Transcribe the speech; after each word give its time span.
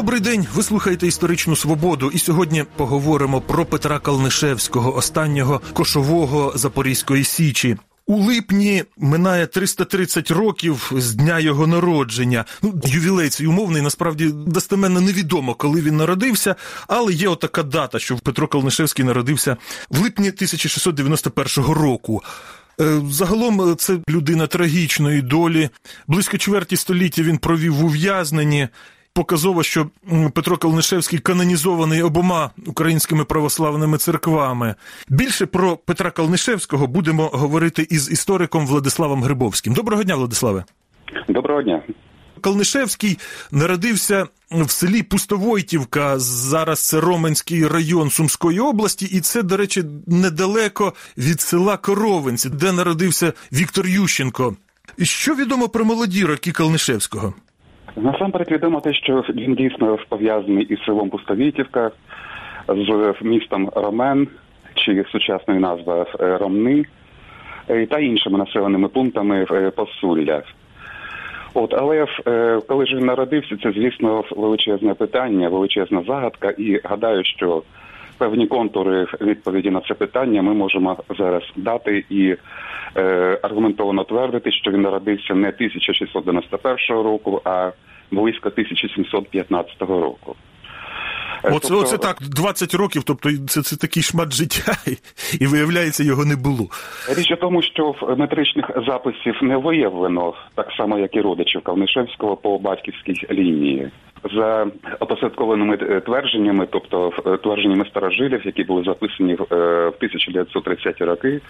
Добрий 0.00 0.20
день. 0.20 0.46
Ви 0.54 0.62
слухаєте 0.62 1.06
історичну 1.06 1.56
свободу. 1.56 2.10
І 2.14 2.18
сьогодні 2.18 2.64
поговоримо 2.76 3.40
про 3.40 3.66
Петра 3.66 3.98
Калнишевського, 3.98 4.96
останнього 4.96 5.60
кошового 5.72 6.52
Запорізької 6.54 7.24
січі. 7.24 7.76
У 8.06 8.16
липні 8.16 8.84
минає 8.96 9.46
330 9.46 10.30
років 10.30 10.92
з 10.96 11.14
дня 11.14 11.38
його 11.38 11.66
народження. 11.66 12.44
Ну, 12.62 12.80
ювілей 12.84 13.28
цей 13.28 13.46
умовний, 13.46 13.82
насправді 13.82 14.30
достеменно 14.32 15.00
невідомо, 15.00 15.54
коли 15.54 15.80
він 15.80 15.96
народився, 15.96 16.56
але 16.88 17.12
є 17.12 17.28
отака 17.28 17.62
дата, 17.62 17.98
що 17.98 18.16
Петро 18.16 18.48
Калнишевський 18.48 19.04
народився 19.04 19.56
в 19.90 20.02
липні 20.02 20.28
1691 20.28 21.64
року. 21.64 22.22
Е, 22.80 23.00
загалом 23.10 23.76
це 23.76 23.98
людина 24.08 24.46
трагічної 24.46 25.22
долі. 25.22 25.70
Близько 26.06 26.38
чверті 26.38 26.76
століття 26.76 27.22
він 27.22 27.38
провів 27.38 27.74
в 27.74 27.84
ув'язненні. 27.84 28.68
Показово, 29.14 29.62
що 29.62 29.90
Петро 30.34 30.56
Калнишевський 30.56 31.18
канонізований 31.18 32.02
обома 32.02 32.50
українськими 32.66 33.24
православними 33.24 33.98
церквами. 33.98 34.74
Більше 35.08 35.46
про 35.46 35.76
Петра 35.76 36.10
Калнишевського 36.10 36.86
будемо 36.86 37.26
говорити 37.26 37.86
із 37.90 38.10
істориком 38.10 38.66
Владиславом 38.66 39.22
Грибовським. 39.22 39.74
Доброго 39.74 40.04
дня, 40.04 40.14
Владиславе. 40.14 40.64
Доброго 41.28 41.62
дня. 41.62 41.82
Калнишевський 42.40 43.18
народився 43.50 44.26
в 44.50 44.70
селі 44.70 45.02
Пустовойтівка, 45.02 46.18
зараз 46.18 46.80
це 46.88 47.00
Роменський 47.00 47.66
район 47.66 48.10
Сумської 48.10 48.60
області, 48.60 49.08
і 49.12 49.20
це, 49.20 49.42
до 49.42 49.56
речі, 49.56 49.84
недалеко 50.06 50.92
від 51.18 51.40
села 51.40 51.76
Коровинці, 51.76 52.48
де 52.48 52.72
народився 52.72 53.32
Віктор 53.52 53.86
Ющенко. 53.86 54.56
Що 55.02 55.34
відомо 55.34 55.68
про 55.68 55.84
молоді 55.84 56.24
роки 56.24 56.52
Калнишевського? 56.52 57.34
Насамперед 57.96 58.50
відомо 58.50 58.80
те, 58.80 58.94
що 58.94 59.24
він 59.28 59.54
дійсно 59.54 59.98
пов'язаний 60.08 60.64
із 60.64 60.82
селом 60.82 61.10
Пустовітівка, 61.10 61.90
з 62.68 63.14
містом 63.22 63.70
Ромен, 63.74 64.28
чи 64.74 65.04
сучасною 65.12 65.60
назва 65.60 66.06
Ромни, 66.18 66.84
та 67.90 67.98
іншими 67.98 68.38
населеними 68.38 68.88
пунктами 68.88 69.46
Посулля. 69.76 70.42
От, 71.54 71.74
але 71.74 72.06
коли 72.68 72.86
ж 72.86 72.96
він 72.96 73.06
народився, 73.06 73.56
це 73.62 73.72
звісно 73.72 74.24
величезне 74.36 74.94
питання, 74.94 75.48
величезна 75.48 76.02
загадка, 76.06 76.50
і 76.50 76.80
гадаю, 76.84 77.24
що 77.24 77.62
певні 78.20 78.46
контури 78.46 79.06
відповіді 79.20 79.70
на 79.70 79.80
це 79.80 79.94
питання 79.94 80.42
ми 80.42 80.54
можемо 80.54 80.96
зараз 81.18 81.42
дати 81.56 82.04
і 82.10 82.36
е, 82.96 83.38
аргументовано 83.42 84.04
твердити, 84.04 84.52
що 84.52 84.70
він 84.70 84.80
народився 84.80 85.34
не 85.34 85.48
1691 85.48 86.96
року, 86.96 87.40
а 87.44 87.70
близько 88.10 88.48
1715 88.48 89.80
року. 89.80 90.36
Оце, 91.42 91.68
тобто... 91.68 91.78
оце 91.78 91.98
так 91.98 92.16
20 92.20 92.74
років, 92.74 93.02
тобто 93.02 93.30
це 93.48 93.62
це 93.62 93.76
такий 93.76 94.02
шмат 94.02 94.32
життя, 94.32 94.72
і 95.40 95.46
виявляється, 95.46 96.04
його 96.04 96.24
не 96.24 96.36
було. 96.36 96.66
Річ 97.16 97.30
у 97.30 97.36
тому, 97.36 97.62
що 97.62 97.94
в 98.00 98.16
метричних 98.16 98.70
записів 98.86 99.34
не 99.42 99.56
виявлено 99.56 100.34
так 100.54 100.68
само, 100.76 100.98
як 100.98 101.16
і 101.16 101.20
родичів 101.20 101.62
Калнишевського 101.62 102.36
по 102.36 102.58
батьківській 102.58 103.26
лінії. 103.30 103.90
За 104.34 104.66
опосередкованими 105.00 105.76
твердженнями, 105.76 106.66
тобто 106.70 107.12
твердженнями 107.42 107.84
старожилів, 107.84 108.46
які 108.46 108.64
були 108.64 108.82
записані 108.84 109.34
в 109.34 109.42
1930-ті 109.42 111.04
роки, 111.04 111.40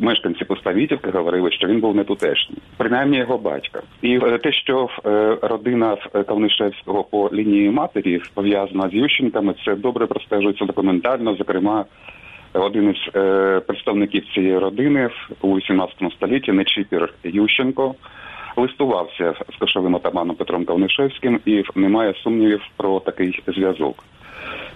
мешканці 0.00 0.44
Поставітівки 0.44 1.10
говорили, 1.10 1.52
що 1.52 1.66
він 1.66 1.80
був 1.80 1.96
не 1.96 2.04
тутешній, 2.04 2.56
принаймні 2.76 3.16
його 3.16 3.38
батька. 3.38 3.82
І 4.02 4.18
те, 4.42 4.52
що 4.52 4.88
родина 5.42 5.96
Калнишевського 6.28 7.04
по 7.04 7.30
лінії 7.32 7.70
матері 7.70 8.20
пов'язана 8.34 8.88
з 8.88 8.94
Ющенками, 8.94 9.54
це 9.64 9.74
добре 9.74 10.06
простежується 10.06 10.64
документально, 10.64 11.34
зокрема. 11.34 11.84
Один 12.54 12.90
із 12.90 13.14
е, 13.16 13.60
представників 13.60 14.24
цієї 14.34 14.58
родини 14.58 15.10
у 15.40 15.56
18 15.56 15.96
столітті 16.16 16.52
Нечіпір 16.52 17.14
Ющенко 17.24 17.94
листувався 18.56 19.34
з 19.52 19.56
кошовим 19.56 19.96
атаманом 19.96 20.36
Петром 20.36 20.64
Кавнишевським, 20.64 21.40
і 21.44 21.64
немає 21.74 22.14
сумнівів 22.14 22.62
про 22.76 23.00
такий 23.00 23.42
зв'язок. 23.46 24.04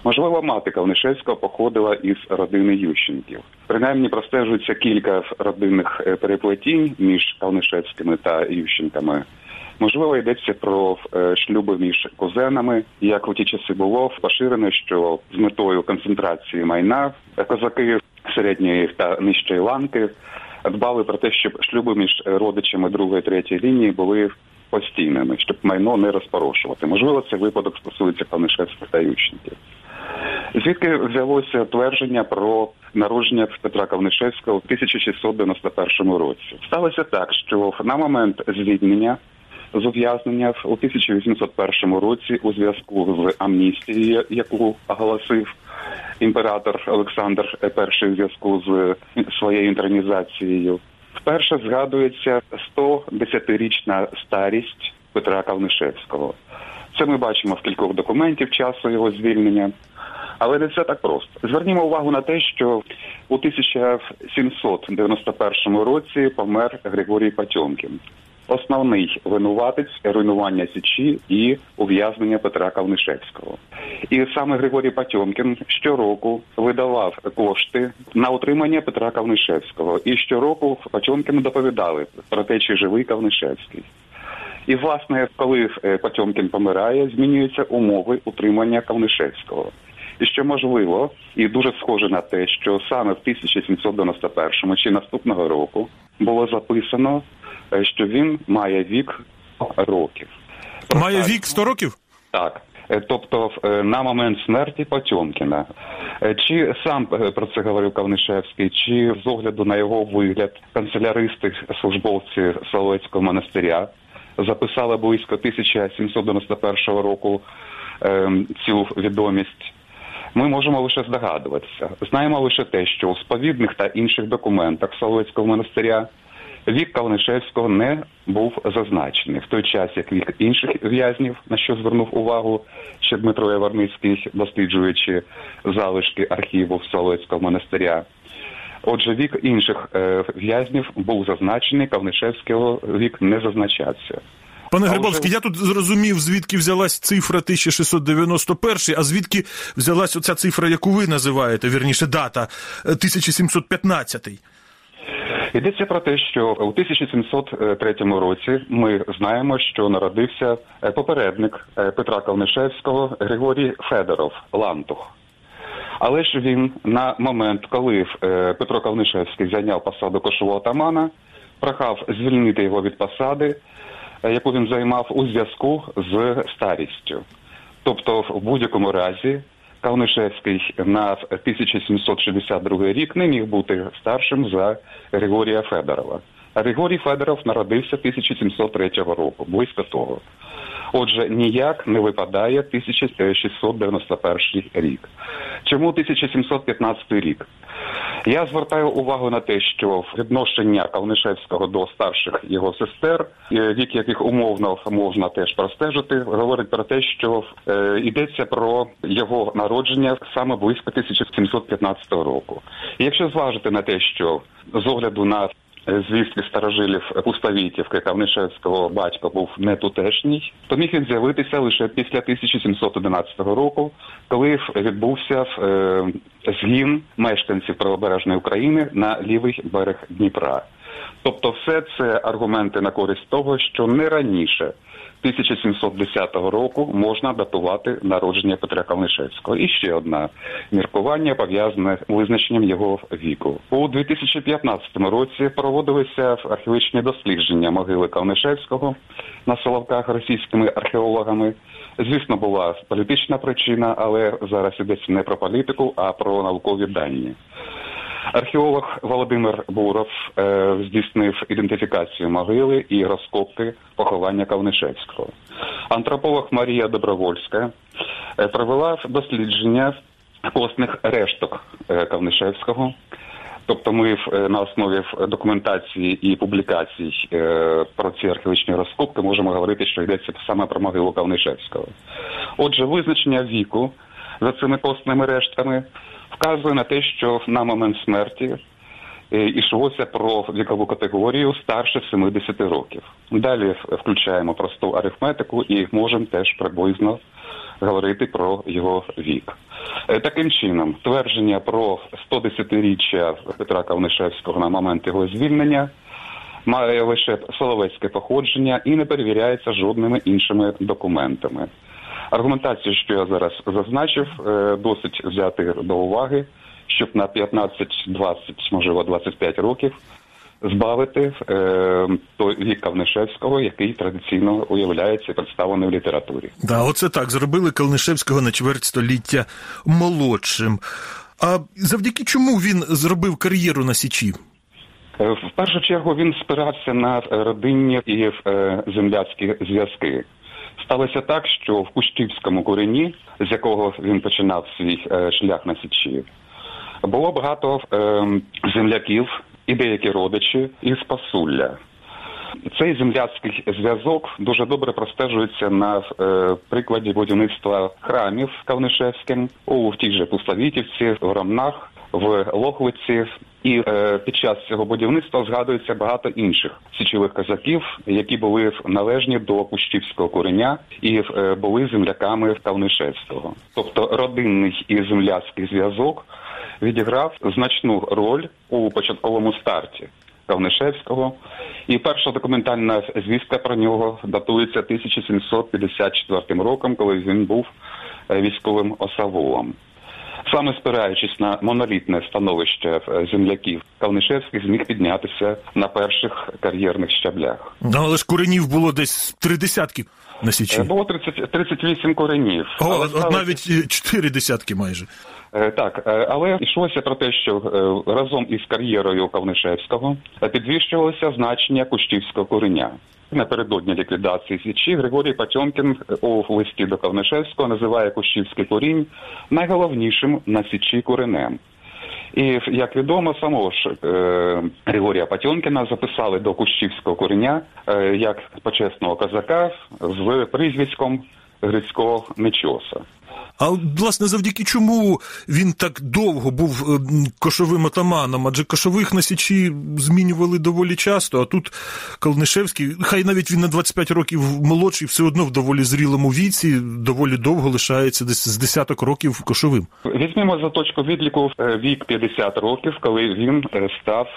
Можливо, 0.03 0.41
мати 0.41 0.71
Кавнишевського 0.71 1.37
походила 1.37 1.95
із 1.95 2.17
родини 2.29 2.75
Ющенків. 2.75 3.39
Принаймні 3.67 4.09
простежується 4.09 4.73
кілька 4.73 5.23
родинних 5.39 6.01
переплетінь 6.21 6.95
між 6.99 7.37
Кавнишевськими 7.39 8.17
та 8.17 8.45
Ющенками. 8.45 9.23
Можливо, 9.79 10.17
йдеться 10.17 10.53
про 10.53 10.97
шлюби 11.35 11.77
між 11.77 12.07
кузенами. 12.15 12.83
Як 13.01 13.27
у 13.27 13.33
ті 13.33 13.45
часи 13.45 13.73
було 13.73 14.11
поширено, 14.21 14.71
що 14.71 15.19
з 15.33 15.37
метою 15.37 15.83
концентрації 15.83 16.65
майна 16.65 17.11
козаки 17.47 17.99
середньої 18.35 18.87
та 18.87 19.17
нижчої 19.19 19.59
ланки 19.59 20.09
дбали 20.69 21.03
про 21.03 21.17
те, 21.17 21.31
щоб 21.31 21.63
шлюби 21.63 21.95
між 21.95 22.23
родичами 22.25 22.89
другої 22.89 23.21
третьої 23.21 23.61
лінії 23.61 23.91
були 23.91 24.29
постійними, 24.69 25.35
щоб 25.37 25.57
майно 25.63 25.97
не 25.97 26.11
розпорошувати. 26.11 26.87
Можливо, 26.87 27.23
цей 27.29 27.39
випадок 27.39 27.77
стосується 27.77 28.25
Панишевських 28.25 28.87
та 28.91 28.99
Ющенків. 28.99 29.53
Звідки 30.55 30.95
взялося 30.95 31.65
твердження 31.65 32.23
про 32.23 32.69
народження 32.93 33.47
Петра 33.61 33.85
Кавнишевського 33.85 34.57
в 34.57 34.61
1691 34.65 36.13
році? 36.13 36.59
Сталося 36.67 37.03
так, 37.03 37.33
що 37.33 37.73
на 37.83 37.97
момент 37.97 38.41
звільнення 38.47 39.17
з 39.73 39.85
ув'язнення 39.85 40.53
у 40.63 40.73
1801 40.73 41.95
році 41.95 42.39
у 42.43 42.53
зв'язку 42.53 43.17
з 43.17 43.35
амністією, 43.39 44.25
яку 44.29 44.75
оголосив 44.87 45.55
імператор 46.19 46.83
Олександр 46.87 47.57
І 47.63 47.67
в 48.05 48.15
зв'язку 48.15 48.63
з 48.67 48.95
своєю 49.39 49.67
інтернізацією, 49.67 50.79
вперше 51.13 51.59
згадується 51.65 52.41
110-річна 52.75 54.07
старість 54.25 54.93
Петра 55.13 55.41
Кавнишевського. 55.41 56.33
Це 56.97 57.05
ми 57.05 57.17
бачимо 57.17 57.55
в 57.55 57.61
кількох 57.61 57.93
документів 57.93 58.51
часу 58.51 58.89
його 58.89 59.11
звільнення. 59.11 59.71
Але 60.39 60.59
не 60.59 60.65
все 60.65 60.83
так 60.83 61.01
просто. 61.01 61.47
Звернімо 61.47 61.85
увагу 61.85 62.11
на 62.11 62.21
те, 62.21 62.39
що 62.39 62.81
у 63.29 63.35
1791 63.35 65.77
році 65.77 66.29
помер 66.35 66.79
Григорій 66.83 67.31
Патьомкін 67.31 67.99
основний 68.49 69.21
винуватець 69.25 69.91
руйнування 70.03 70.67
січі 70.73 71.19
і 71.29 71.57
ув'язнення 71.77 72.37
Петра 72.37 72.69
Кавнишевського. 72.69 73.57
І 74.09 74.25
саме 74.35 74.57
Григорій 74.57 74.91
Патьомкін 74.91 75.57
щороку 75.67 76.41
видавав 76.57 77.17
кошти 77.35 77.91
на 78.13 78.29
утримання 78.29 78.81
Петра 78.81 79.11
Кавнишевського. 79.11 79.99
І 80.05 80.17
щороку 80.17 80.77
Патьомкіну 80.91 81.41
доповідали 81.41 82.05
про 82.29 82.43
те, 82.43 82.59
чи 82.59 82.77
живий 82.77 83.03
Кавнишевський. 83.03 83.83
І, 84.67 84.75
власне, 84.75 85.27
коли 85.35 85.69
Патьомкін 86.01 86.49
помирає, 86.49 87.09
змінюються 87.09 87.63
умови 87.63 88.19
утримання 88.25 88.81
Кавнишевського. 88.81 89.71
І 90.19 90.25
що 90.25 90.43
можливо, 90.43 91.11
і 91.35 91.47
дуже 91.47 91.73
схоже 91.79 92.09
на 92.09 92.21
те, 92.21 92.47
що 92.47 92.79
саме 92.89 93.13
в 93.13 93.17
1791 93.21 94.77
чи 94.77 94.91
наступного 94.91 95.47
року 95.47 95.87
було 96.19 96.47
записано 96.47 97.21
що 97.81 98.07
він 98.07 98.39
має 98.47 98.83
вік 98.83 99.21
років. 99.77 100.27
Має 100.95 101.21
вік 101.21 101.45
100 101.45 101.65
років? 101.65 101.97
Так. 102.31 102.61
Тобто 103.09 103.51
на 103.83 104.03
момент 104.03 104.37
смерті 104.45 104.85
Потьомкіна. 104.85 105.65
Чи 106.47 106.75
сам 106.83 107.05
про 107.05 107.47
це 107.55 107.61
говорив 107.61 107.93
Кавнишевський, 107.93 108.69
чи 108.69 109.15
з 109.23 109.27
огляду 109.27 109.65
на 109.65 109.77
його 109.77 110.03
вигляд 110.03 110.51
канцеляристи 110.73 111.53
службовці 111.81 112.53
Соловецького 112.71 113.21
монастиря 113.21 113.87
записали 114.37 114.97
близько 114.97 115.35
1791 115.35 116.75
року 116.87 117.41
цю 118.65 118.81
відомість? 118.97 119.73
Ми 120.35 120.47
можемо 120.47 120.81
лише 120.81 121.03
здогадуватися. 121.03 121.89
Знаємо 122.09 122.39
лише 122.39 122.63
те, 122.63 122.85
що 122.85 123.09
у 123.09 123.15
сповідних 123.15 123.73
та 123.73 123.85
інших 123.85 124.27
документах 124.27 124.89
Соловецького 124.99 125.47
монастиря 125.47 126.07
Вік 126.71 126.93
Калнишевського 126.93 127.69
не 127.69 128.03
був 128.27 128.53
зазначений 128.75 129.41
в 129.41 129.45
той 129.47 129.63
час, 129.63 129.91
як 129.95 130.11
вік 130.11 130.33
інших 130.39 130.69
в'язнів, 130.83 131.35
на 131.49 131.57
що 131.57 131.75
звернув 131.75 132.17
увагу 132.17 132.61
ще 132.99 133.17
Дмитро 133.17 133.51
Яворницький, 133.51 134.27
досліджуючи 134.33 135.21
залишки 135.65 136.27
архіву 136.29 136.81
Соловецького 136.91 137.41
монастиря. 137.41 138.05
Отже, 138.81 139.15
вік 139.15 139.39
інших 139.43 139.89
е, 139.95 140.23
в'язнів 140.35 140.91
був 140.95 141.25
зазначений, 141.25 141.87
Кавнишевського 141.87 142.81
вік 142.97 143.21
не 143.21 143.39
зазначався. 143.39 144.21
Пане 144.71 144.87
Грибовський, 144.87 145.31
я 145.31 145.39
тут 145.39 145.57
зрозумів, 145.57 146.19
звідки 146.19 146.57
взялась 146.57 146.99
цифра 146.99 147.39
1691, 147.39 148.95
а 148.97 149.03
звідки 149.03 149.45
взялась 149.77 150.15
оця 150.15 150.35
цифра, 150.35 150.69
яку 150.69 150.91
ви 150.91 151.07
називаєте, 151.07 151.69
вірніше 151.69 152.07
дата 152.07 152.47
1715. 152.83 154.29
Йдеться 155.53 155.85
про 155.85 155.99
те, 155.99 156.17
що 156.17 156.47
у 156.47 156.67
1703 156.67 157.93
році 157.99 158.61
ми 158.69 159.05
знаємо, 159.19 159.59
що 159.59 159.89
народився 159.89 160.57
попередник 160.95 161.67
Петра 161.75 162.21
Калнишевського 162.21 163.17
Григорій 163.19 163.73
Федоров 163.79 164.33
Лантух. 164.53 165.11
Але 165.99 166.23
ж 166.23 166.39
він 166.39 166.71
на 166.83 167.15
момент, 167.19 167.65
коли 167.65 168.05
Петро 168.59 168.81
Калнишевський 168.81 169.49
зайняв 169.49 169.83
посаду 169.83 170.19
кошового 170.19 170.57
отамана, 170.57 171.09
прохав 171.59 172.03
звільнити 172.07 172.63
його 172.63 172.81
від 172.81 172.97
посади, 172.97 173.55
яку 174.23 174.51
він 174.51 174.67
займав 174.67 175.07
у 175.09 175.27
зв'язку 175.27 175.83
з 175.97 176.43
старістю. 176.55 177.21
Тобто, 177.83 178.21
в 178.21 178.41
будь-якому 178.41 178.91
разі, 178.91 179.41
Калнишевський 179.81 180.73
на 180.77 181.13
1762 181.13 182.93
рік 182.93 183.15
не 183.15 183.27
міг 183.27 183.45
бути 183.45 183.87
старшим 184.01 184.49
за 184.49 184.77
Григорія 185.11 185.61
Федорова. 185.61 186.19
Григорій 186.55 186.97
Федоров 186.97 187.39
народився 187.45 187.95
1703 187.95 188.89
року, 188.89 189.45
близько 189.47 189.83
того. 189.83 190.21
Отже, 190.93 191.29
ніяк 191.29 191.87
не 191.87 191.99
випадає 191.99 192.59
1691 192.59 194.63
рік. 194.73 195.09
Чому 195.63 195.87
1715 195.87 197.11
рік? 197.11 197.47
Я 198.25 198.45
звертаю 198.45 198.89
увагу 198.89 199.29
на 199.29 199.39
те, 199.39 199.59
що 199.59 200.03
відношення 200.17 200.87
Калнишевського 200.87 201.67
до 201.67 201.87
старших 201.87 202.39
його 202.43 202.73
сестер, 202.73 203.25
вік 203.51 203.95
яких 203.95 204.21
умовно 204.21 204.77
можна 204.91 205.29
теж 205.29 205.53
простежити, 205.53 206.19
говорить 206.19 206.69
про 206.69 206.83
те, 206.83 207.01
що 207.01 207.43
е, 207.67 208.01
йдеться 208.03 208.45
про 208.45 208.87
його 209.03 209.51
народження 209.55 210.17
саме 210.33 210.55
близько 210.55 210.91
1715 210.91 212.11
року. 212.11 212.61
І 212.97 213.03
Якщо 213.03 213.29
зважити 213.29 213.71
на 213.71 213.81
те, 213.81 213.99
що 213.99 214.41
з 214.73 214.87
огляду 214.87 215.25
на 215.25 215.49
звістки 216.09 216.43
старожилів 216.49 217.11
Пуставітівки 217.25 217.99
Кавнишевського 217.99 218.89
батько 218.89 219.29
був 219.29 219.49
не 219.57 219.75
тутешній, 219.75 220.53
то 220.67 220.77
міг 220.77 220.93
він 220.93 221.05
з'явитися 221.05 221.59
лише 221.59 221.87
після 221.87 222.19
1711 222.19 223.39
року, 223.39 223.91
коли 224.27 224.59
відбувся 224.75 225.45
е, 225.59 226.03
згін 226.61 227.01
мешканців 227.17 227.75
правобережної 227.75 228.37
України 228.37 228.89
на 228.93 229.21
лівий 229.21 229.61
берег 229.63 229.95
Дніпра. 230.09 230.61
Тобто, 231.23 231.51
все 231.51 231.83
це 231.97 232.21
аргументи 232.23 232.81
на 232.81 232.91
користь 232.91 233.29
того, 233.29 233.57
що 233.57 233.87
не 233.87 234.09
раніше 234.09 234.73
1710 235.21 236.35
року 236.35 236.91
можна 236.93 237.33
датувати 237.33 237.97
народження 238.03 238.55
Петра 238.55 238.83
Калнишевського. 238.83 239.57
І 239.57 239.67
ще 239.67 239.93
одне 239.93 240.29
міркування 240.71 241.35
пов'язане 241.35 241.97
з 242.09 242.13
визначенням 242.13 242.63
його 242.63 242.99
віку. 243.11 243.59
У 243.69 243.87
2015 243.87 244.97
році 244.97 245.49
проводилися 245.55 246.37
археологічні 246.49 247.01
дослідження 247.01 247.71
могили 247.71 248.07
Калнишевського 248.07 248.95
на 249.45 249.57
Соловках 249.57 250.09
російськими 250.09 250.73
археологами. 250.75 251.53
Звісно, 251.99 252.37
була 252.37 252.75
політична 252.87 253.37
причина, 253.37 253.95
але 253.97 254.33
зараз 254.41 254.73
йдеться 254.79 255.11
не 255.11 255.23
про 255.23 255.37
політику, 255.37 255.93
а 255.95 256.11
про 256.11 256.43
наукові 256.43 256.85
дані. 256.85 257.33
Археолог 258.33 258.97
Володимир 259.01 259.63
Буров 259.67 260.07
е, 260.37 260.77
здійснив 260.87 261.43
ідентифікацію 261.49 262.29
могили 262.29 262.85
і 262.89 263.05
розкопки 263.05 263.73
поховання 263.95 264.45
Кавнишевського. 264.45 265.29
Антрополог 265.89 266.47
Марія 266.51 266.87
Добровольська 266.87 267.69
е, 268.39 268.47
провела 268.47 268.97
дослідження 269.09 269.93
костних 270.53 270.97
решток 271.03 271.63
е, 271.89 272.05
Кавнишевського. 272.05 272.93
Тобто 273.65 273.93
ми 273.93 274.17
е, 274.33 274.49
на 274.49 274.59
основі 274.59 275.03
документації 275.27 276.31
і 276.31 276.35
публікацій 276.35 277.11
про 277.95 278.11
ці 278.21 278.27
археологічні 278.27 278.75
розкопки 278.75 279.21
можемо 279.21 279.51
говорити, 279.51 279.85
що 279.85 280.01
йдеться 280.01 280.33
саме 280.47 280.65
про 280.65 280.79
могилу 280.79 281.11
Кавнишевського. 281.11 281.85
Отже, 282.57 282.85
визначення 282.85 283.43
віку 283.43 283.91
за 284.41 284.51
цими 284.51 284.77
костними 284.77 285.25
рештками 285.25 285.83
вказує 286.31 286.73
на 286.73 286.83
те, 286.83 287.01
що 287.01 287.41
на 287.47 287.63
момент 287.63 287.97
смерті 288.05 288.55
йшлося 289.31 290.05
про 290.05 290.41
вікову 290.41 290.85
категорію 290.85 291.55
старше 291.63 292.01
70 292.11 292.61
років. 292.61 293.01
Далі 293.31 293.75
включаємо 293.91 294.53
просту 294.53 294.89
арифметику 294.89 295.63
і 295.63 295.87
можемо 295.91 296.25
теж 296.25 296.53
приблизно 296.53 297.19
говорити 297.79 298.25
про 298.25 298.63
його 298.65 299.03
вік. 299.17 299.57
Е, 300.07 300.19
таким 300.19 300.51
чином, 300.51 300.95
твердження 301.03 301.59
про 301.59 301.99
110-річчя 302.31 303.35
Петра 303.57 303.83
Кавнишевського 303.83 304.59
на 304.59 304.69
момент 304.69 305.07
його 305.07 305.27
звільнення 305.27 305.89
має 306.65 307.01
лише 307.01 307.37
соловецьке 307.59 308.09
походження 308.09 308.81
і 308.85 308.95
не 308.95 309.05
перевіряється 309.05 309.73
жодними 309.73 310.21
іншими 310.25 310.73
документами. 310.79 311.67
Аргументацію, 312.31 312.95
що 312.95 313.13
я 313.13 313.25
зараз 313.25 313.51
зазначив, 313.65 314.27
е, 314.47 314.75
досить 314.75 315.21
взяти 315.25 315.73
до 315.83 315.95
уваги, 315.95 316.45
щоб 316.87 317.09
на 317.13 317.27
15-20, 317.27 318.35
можливо, 318.71 319.03
25 319.03 319.59
років 319.59 319.93
збавити 320.61 321.33
е, 321.49 322.07
той 322.37 322.55
вік 322.55 322.79
Кавнишевського, 322.79 323.59
який 323.59 323.93
традиційно 323.93 324.65
уявляється 324.69 325.33
представлений 325.33 325.89
в 325.89 325.91
літературі. 325.91 326.49
Да, 326.63 326.83
оце 326.83 327.09
так 327.09 327.31
зробили 327.31 327.71
Калнишевського 327.71 328.41
на 328.41 328.51
чверть 328.51 328.83
століття 328.83 329.45
молодшим. 329.85 330.79
А 331.41 331.57
завдяки 331.75 332.23
чому 332.23 332.57
він 332.57 332.83
зробив 332.87 333.37
кар'єру 333.37 333.85
на 333.85 333.93
Січі? 333.93 334.33
Е, 335.19 335.31
в 335.31 335.51
першу 335.55 335.81
чергу 335.81 336.15
він 336.15 336.33
спирався 336.41 336.93
на 336.93 337.21
родинні 337.21 338.01
і 338.05 338.31
земляцькі 338.87 339.55
зв'язки. 339.61 340.23
Сталося 340.83 341.21
так, 341.21 341.47
що 341.47 341.81
в 341.81 341.89
Кущівському 341.89 342.63
корені, 342.63 343.15
з 343.39 343.51
якого 343.51 343.93
він 343.99 344.21
починав 344.21 344.67
свій 344.77 345.07
е, 345.11 345.31
шлях 345.31 345.65
на 345.65 345.75
Січі, 345.75 346.23
було 347.03 347.31
багато 347.31 347.81
е, 347.93 348.27
земляків 348.75 349.41
і 349.67 349.75
деякі 349.75 350.11
родичі 350.11 350.69
із 350.81 350.97
Пасулля. 351.07 351.77
Цей 352.79 352.97
земляцький 352.97 353.63
зв'язок 353.67 354.29
дуже 354.39 354.65
добре 354.65 354.91
простежується 354.91 355.69
на 355.69 355.97
е, 355.97 356.55
прикладі 356.69 357.13
будівництва 357.13 357.89
храмів 358.01 358.49
Кавнишевським 358.65 359.49
у 359.65 359.95
тій 359.95 360.11
же 360.11 360.25
Пуславітівці, 360.25 361.15
в 361.21 361.31
Ромнах, 361.31 361.91
в 362.11 362.45
Лохвиці. 362.53 363.25
І 363.63 363.83
е, 363.87 364.17
під 364.17 364.35
час 364.35 364.57
цього 364.69 364.85
будівництва 364.85 365.45
згадується 365.45 365.93
багато 365.93 366.29
інших 366.29 366.81
січових 366.97 367.33
козаків, 367.33 367.99
які 368.05 368.37
були 368.37 368.71
належні 368.85 369.39
до 369.39 369.65
Пущівського 369.65 370.29
кореня 370.29 370.77
і 371.01 371.23
е, 371.37 371.55
були 371.55 371.87
земляками 371.91 372.55
Кавнишевського. 372.63 373.53
Тобто 373.75 374.17
родинний 374.17 374.85
і 374.87 374.95
земляцький 374.95 375.67
зв'язок 375.67 376.25
відіграв 376.81 377.35
значну 377.55 377.99
роль 378.11 378.45
у 378.69 378.89
початковому 378.89 379.53
старті 379.53 380.07
Кавнишевського. 380.45 381.33
І 381.87 381.97
перша 381.97 382.31
документальна 382.31 383.03
звістка 383.25 383.57
про 383.57 383.75
нього 383.75 384.19
датується 384.23 384.79
1754 384.79 386.63
роком, 386.63 386.95
коли 386.95 387.19
він 387.19 387.45
був 387.45 387.65
е, 388.31 388.41
військовим 388.41 388.95
осавулом. 388.99 389.73
Саме 390.51 390.73
спираючись 390.73 391.39
на 391.39 391.59
монолітне 391.61 392.21
становище 392.29 393.01
е, 393.07 393.27
земляків, 393.31 393.81
Кавнишевський 393.97 394.61
зміг 394.65 394.85
піднятися 394.85 395.57
на 395.75 395.87
перших 395.87 396.49
кар'єрних 396.59 397.11
щаблях. 397.11 397.75
Ну, 397.81 397.97
але 397.97 398.17
ж 398.17 398.25
коренів 398.25 398.67
було 398.71 398.91
десь 398.91 399.35
три 399.39 399.57
десятки 399.57 400.05
на 400.43 400.51
січі. 400.51 400.81
Е, 400.81 400.83
було 400.83 401.05
30, 401.05 401.51
38 401.51 402.15
коренів. 402.15 402.65
О, 402.81 402.85
але 402.85 403.29
навіть 403.31 403.89
чотири 403.89 404.29
десятки 404.29 404.75
майже. 404.75 405.05
Е, 405.53 405.71
так, 405.71 406.03
е, 406.07 406.27
але 406.29 406.57
йшлося 406.61 407.01
про 407.01 407.15
те, 407.15 407.31
що 407.31 407.57
е, 408.07 408.11
разом 408.11 408.45
із 408.49 408.65
кар'єрою 408.67 409.27
Кавнишевського 409.27 410.17
підвищувалося 410.53 411.33
значення 411.35 411.85
Кущівського 411.85 412.45
кореня. 412.45 412.91
Напередодні 413.31 413.95
ліквідації 413.95 414.59
Січі 414.59 414.95
Григорій 414.95 415.33
Патьомкін 415.33 415.97
у 416.21 416.55
листі 416.55 416.85
до 416.85 416.97
Кавнишевського 416.97 417.69
називає 417.69 418.09
Кущівський 418.09 418.65
корінь 418.65 419.05
найголовнішим 419.49 420.41
на 420.45 420.63
Січі 420.63 421.01
коренем. 421.01 421.59
І 422.33 422.59
як 422.67 422.95
відомо, 422.95 423.35
самого 423.41 423.71
ж 423.71 423.89
е, 424.03 424.63
Григорія 424.85 425.25
Патьонкіна 425.25 425.85
записали 425.89 426.39
до 426.39 426.53
Кущівського 426.53 427.15
кореня 427.15 427.61
е, 427.87 428.15
як 428.15 428.41
почесного 428.63 429.15
козака 429.15 429.71
з 429.99 430.47
прізвиськом 430.51 431.23
Грицького 431.61 432.25
Нечоса. 432.37 433.01
А 433.59 433.69
власне, 433.97 434.27
завдяки 434.27 434.63
чому 434.63 435.19
він 435.49 435.73
так 435.73 436.01
довго 436.01 436.51
був 436.51 436.83
е, 436.83 436.99
кошовим 437.39 437.85
отаманом? 437.85 438.47
Адже 438.47 438.63
кошових 438.63 439.13
на 439.13 439.21
Січі 439.21 439.71
змінювали 439.97 440.59
доволі 440.59 440.95
часто. 440.95 441.41
А 441.41 441.45
тут 441.45 441.71
Калнишевський, 442.19 442.95
хай 443.01 443.23
навіть 443.23 443.51
він 443.51 443.59
на 443.59 443.67
25 443.67 444.11
років 444.11 444.41
молодший, 444.61 445.07
все 445.07 445.23
одно 445.23 445.45
в 445.45 445.51
доволі 445.51 445.83
зрілому 445.83 446.29
віці, 446.29 446.79
доволі 446.81 447.37
довго 447.37 447.69
лишається 447.69 448.25
десь 448.25 448.47
з 448.47 448.57
десяток 448.57 449.01
років 449.01 449.41
кошовим. 449.41 449.87
Візьмемо 450.05 450.59
за 450.59 450.69
точку 450.69 451.03
відліку 451.03 451.51
е, 451.59 451.77
вік 451.77 452.05
50 452.05 452.57
років, 452.57 452.93
коли 453.01 453.21
він 453.21 453.63
е, 453.73 453.89
став 454.01 454.27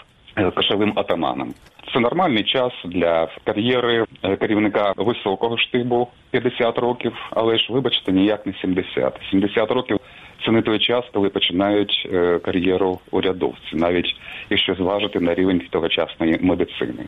кошовим 0.54 0.92
атаманом. 0.96 1.54
Це 1.92 2.00
нормальний 2.00 2.44
час 2.44 2.72
для 2.84 3.28
кар'єри 3.44 4.04
керівника 4.40 4.92
високого 4.96 5.58
штибу 5.58 6.08
50 6.30 6.78
років, 6.78 7.12
але 7.30 7.58
ж 7.58 7.66
вибачте, 7.72 8.12
ніяк 8.12 8.46
не 8.46 8.52
70. 8.52 9.20
70 9.30 9.70
років 9.70 10.00
це 10.44 10.52
не 10.52 10.62
той 10.62 10.78
час, 10.78 11.04
коли 11.12 11.28
починають 11.28 12.08
е, 12.12 12.38
кар'єру 12.38 12.98
урядовці, 13.10 13.76
навіть 13.76 14.16
якщо 14.50 14.74
зважити 14.74 15.20
на 15.20 15.34
рівень 15.34 15.62
тогочасної 15.70 16.38
медицини. 16.40 17.04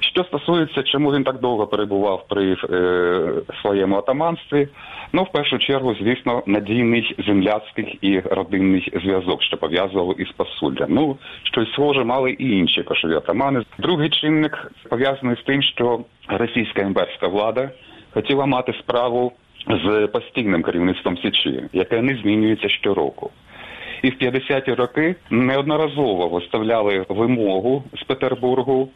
Що 0.00 0.24
стосується, 0.24 0.82
чому 0.82 1.12
він 1.12 1.24
так 1.24 1.40
довго 1.40 1.66
перебував 1.66 2.26
при 2.28 2.56
е, 2.70 3.32
своєму 3.62 3.96
атаманстві, 3.96 4.68
ну 5.12 5.22
в 5.22 5.32
першу 5.32 5.58
чергу, 5.58 5.94
звісно, 6.00 6.42
надійний 6.46 7.14
земляцький 7.26 7.98
і 8.00 8.20
родинний 8.20 8.92
зв'язок, 9.04 9.42
що 9.42 9.56
пов'язував 9.56 10.20
із 10.20 10.28
посулля. 10.28 10.86
Ну 10.88 11.16
щось 11.42 11.72
схоже 11.72 12.04
мали 12.04 12.30
і 12.30 12.58
інші 12.58 12.82
кошові 12.82 13.14
атамани. 13.14 13.62
Другий 13.78 14.10
чинник 14.10 14.72
пов'язаний 14.90 15.36
з 15.36 15.42
тим, 15.46 15.62
що 15.62 16.00
російська 16.28 16.82
імперська 16.82 17.28
влада 17.28 17.70
хотіла 18.14 18.46
мати 18.46 18.72
справу 18.72 19.32
з 19.68 20.06
постійним 20.06 20.62
керівництвом 20.62 21.18
Січі, 21.18 21.62
яке 21.72 22.02
не 22.02 22.16
змінюється 22.16 22.68
щороку. 22.68 23.30
І 24.02 24.10
в 24.10 24.14
50-ті 24.14 24.74
роки 24.74 25.14
неодноразово 25.30 26.28
виставляли 26.28 27.06
вимогу 27.08 27.84
з 27.94 28.02
Петербургу 28.02 28.88